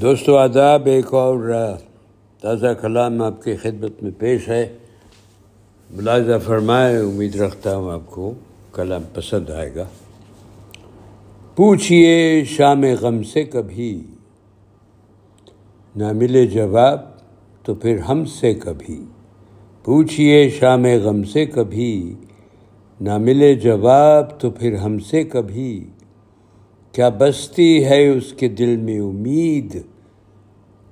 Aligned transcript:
دوستو 0.00 0.36
آداب 0.36 0.86
ایک 0.86 1.14
اور 1.14 1.52
تازہ 2.40 2.66
کلام 2.80 3.22
آپ 3.22 3.42
کی 3.42 3.56
خدمت 3.56 4.02
میں 4.02 4.10
پیش 4.18 4.48
ہے۔ 4.48 4.76
ملازہ 5.90 6.32
فرمائے 6.44 6.96
امید 6.96 7.36
رکھتا 7.36 7.76
ہوں 7.76 7.92
آپ 7.92 8.00
کو 8.06 8.34
کلام 8.72 9.02
پسند 9.14 9.50
آئے 9.50 9.74
گا۔ 9.74 9.84
پوچھئے 11.56 12.44
شام 12.44 12.84
غم 13.00 13.22
سے 13.22 13.44
کبھی۔ 13.44 14.02
نہ 15.96 16.12
ملے 16.12 16.46
جواب 16.46 17.00
تو 17.62 17.74
پھر 17.74 17.98
ہم 17.98 18.24
سے 18.24 18.54
کبھی۔ 18.54 19.04
پوچھئے 19.84 20.50
شام 20.50 20.84
غم 21.02 21.24
سے 21.24 21.46
کبھی۔ 21.46 22.14
نہ 23.00 23.18
ملے 23.18 23.54
جواب 23.54 24.40
تو 24.40 24.50
پھر 24.50 24.74
ہم 24.74 24.98
سے 24.98 25.24
کبھی۔ 25.24 25.84
کیا 26.96 27.08
بستی 27.08 27.84
ہے 27.84 28.08
اس 28.08 28.32
کے 28.32 28.48
دل 28.48 28.76
میں 28.76 29.00
امید؟ 29.00 29.82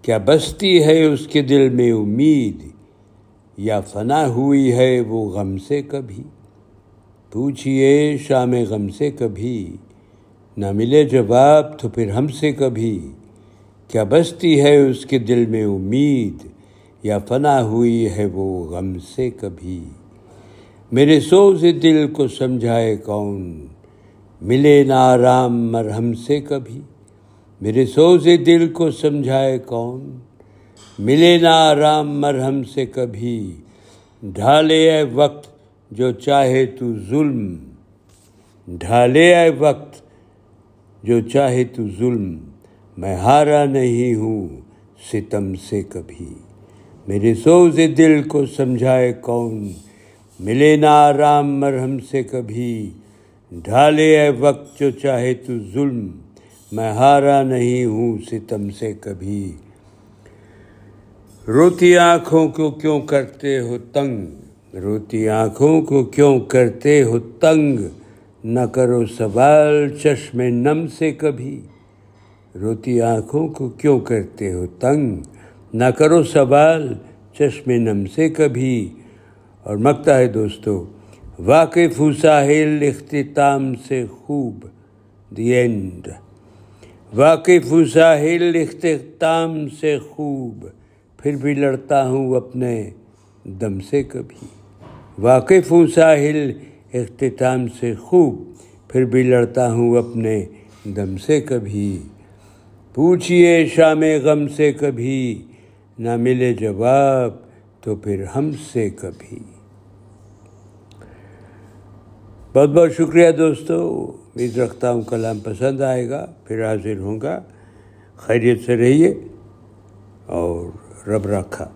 کیا 0.03 0.19
بستی 0.25 0.83
ہے 0.83 1.05
اس 1.05 1.27
کے 1.27 1.43
دل 1.43 1.69
میں 1.69 1.93
امید؟ 1.93 2.69
یا 3.57 3.81
فنا 3.81 4.29
ہوئی 4.29 4.73
ہے 4.73 5.01
وہ 5.01 5.31
غم 5.31 5.59
سے 5.59 5.83
کبھی؟ 5.83 6.23
پوچھئے 7.33 8.17
شام 8.17 8.53
غم 8.69 8.89
سے 8.89 9.11
کبھی، 9.11 9.77
نہ 10.57 10.73
ملے 10.73 11.05
جواب 11.05 11.79
تو 11.79 11.89
پھر 11.89 12.11
ہم 12.11 12.29
سے 12.29 12.53
کبھی۔ 12.53 13.09
کیا 13.89 14.05
بستی 14.05 14.61
ہے 14.61 14.87
اس 14.87 15.07
کے 15.07 15.19
دل 15.19 15.47
میں 15.47 15.65
امید؟ 15.65 16.47
یا 17.03 17.19
فنا 17.19 17.63
ہوئی 17.63 18.09
ہے 18.11 18.27
وہ 18.27 18.65
غم 18.65 18.99
سے 18.99 19.31
کبھی۔ 19.31 19.85
میرے 20.93 21.21
سوز 21.21 21.65
دل 21.83 22.09
کو 22.13 22.29
سمجھائے 22.29 22.97
کون؟ 22.97 23.67
ملے 24.45 24.85
نہ 24.85 24.93
آرام 24.93 25.73
مرہم 25.73 26.15
سے 26.15 26.41
کبھی۔ 26.41 26.81
میرے 27.61 27.87
سوز 27.87 28.29
دل 28.47 28.73
کو 28.73 28.91
سمجھائے 28.91 29.59
کون؟ 29.59 30.19
ملے 30.99 31.39
نہ 31.39 31.49
آرام 31.49 32.21
مرہم 32.21 32.65
سے 32.65 32.87
کبھی۔ 32.87 33.57
ڈھالے 34.23 34.91
اے 34.91 35.03
وقت 35.03 35.49
جو 35.91 36.13
چاہے 36.13 36.67
تو 36.67 36.99
ظلم۔ 36.99 37.57
ڈھالے 38.69 39.35
اے 39.35 39.51
وقت 39.51 40.03
جو 41.03 41.21
چاہے 41.21 41.65
تو 41.65 41.89
ظلم۔ 41.99 42.39
میں 42.99 43.17
ہارا 43.17 43.65
نہیں 43.65 44.15
ہوں 44.15 44.49
ستم 45.13 45.55
سے 45.55 45.83
کبھی۔ 45.83 46.35
میرے 47.09 47.35
سوز 47.35 47.81
دل 47.99 48.23
کو 48.23 48.47
سمجھائے 48.47 49.13
کون؟ 49.13 49.73
ملے 50.41 50.77
نہ 50.77 50.87
آرام 50.87 51.61
مرہم 51.61 51.99
سے 51.99 52.23
کبھی۔ 52.23 52.91
ڈھالے 53.63 54.21
اے 54.21 54.31
وقت 54.31 54.81
جو 54.81 54.91
چاہے 54.91 55.35
تو 55.35 55.53
ظلم، 55.73 56.09
میں 56.73 56.93
ہارا 56.93 57.43
نہیں 57.43 57.85
ہوں 57.85 58.19
ستم 58.31 58.71
سے 58.71 58.93
کبھی۔ 59.01 59.53
روتی 61.49 61.97
آنکھوں 61.97 62.49
کو 62.49 62.71
کیوں 62.71 63.01
کرتے 63.01 63.59
ہو 63.61 63.77
تنگ؟ 63.93 64.27
روتی 64.77 65.29
آنکھوں 65.29 65.83
کو 65.83 66.05
کیوں 66.05 66.41
کرتے 66.41 67.03
ہو 67.03 67.19
تنگ؟ 67.19 67.79
نہ 68.45 68.61
کرو 68.61 69.07
سوال 69.07 69.97
چشم 69.99 70.41
نم 70.41 70.87
سے 70.87 71.13
کبھی۔ 71.13 71.61
روتی 72.61 73.01
آنکھوں 73.01 73.49
کو 73.49 73.69
کیوں 73.69 74.01
کرتے 74.01 74.53
ہو 74.53 74.67
تنگ؟ 74.67 75.17
نہ 75.75 75.85
کرو 75.85 76.23
سوال 76.23 76.95
چشم 77.39 77.71
نم 77.71 78.07
سے 78.07 78.29
کبھی۔ 78.29 78.89
اور 79.63 79.77
مکتا 79.77 80.19
ہے 80.19 80.27
دوستو 80.27 80.87
واقف 81.39 82.01
ساحل 82.23 82.85
اختتام 82.89 83.75
سے 83.75 84.07
خوب 84.07 84.65
دی 85.37 85.53
اینڈ 85.53 86.09
واقف 87.15 87.73
ساحل 87.93 88.57
اختتام 88.61 89.69
سے 89.69 89.99
خوب، 89.99 90.67
پھر 91.19 91.37
بھی 91.37 91.55
لڑتا 91.55 92.09
ہوں 92.09 92.37
اپنے 92.37 92.91
دم 93.45 93.81
سے 93.81 94.03
کبھی. 94.03 94.47
واقف 95.19 95.73
ساحل 95.95 96.53
اختتام 96.93 97.67
سے 97.81 97.95
خوب، 97.95 98.43
پھر 98.89 99.05
بھی 99.05 99.23
لڑتا 99.23 99.73
ہوں 99.73 99.97
اپنے 99.97 100.45
دم 100.85 101.17
سے 101.17 101.41
کبھی. 101.41 101.99
پوچھئے 102.95 103.67
شام 103.67 104.03
غم 104.23 104.49
سے 104.49 104.73
کبھی، 104.73 105.43
نہ 105.99 106.17
ملے 106.17 106.55
جواب 106.55 107.35
تو 107.81 107.97
پھر 107.97 108.25
ہم 108.25 108.51
سے 108.73 108.91
کبھی. 108.91 109.39
بہت 112.55 112.69
بہت 112.69 112.93
شکریہ 112.93 113.31
دوستو. 113.31 113.77
امید 114.27 114.59
رکھتا 114.59 114.91
ہوں 114.91 115.03
کلام 115.03 115.39
پسند 115.41 115.81
آئے 115.81 116.09
گا، 116.11 116.27
پھر 116.45 116.67
حاضر 116.67 116.99
ہوں 116.99 117.21
گا. 117.21 117.41
خیریت 118.17 118.65
سے 118.67 118.77
رہیے 118.77 119.15
اور 120.27 120.67
رب 121.09 121.27
رکھا. 121.27 121.69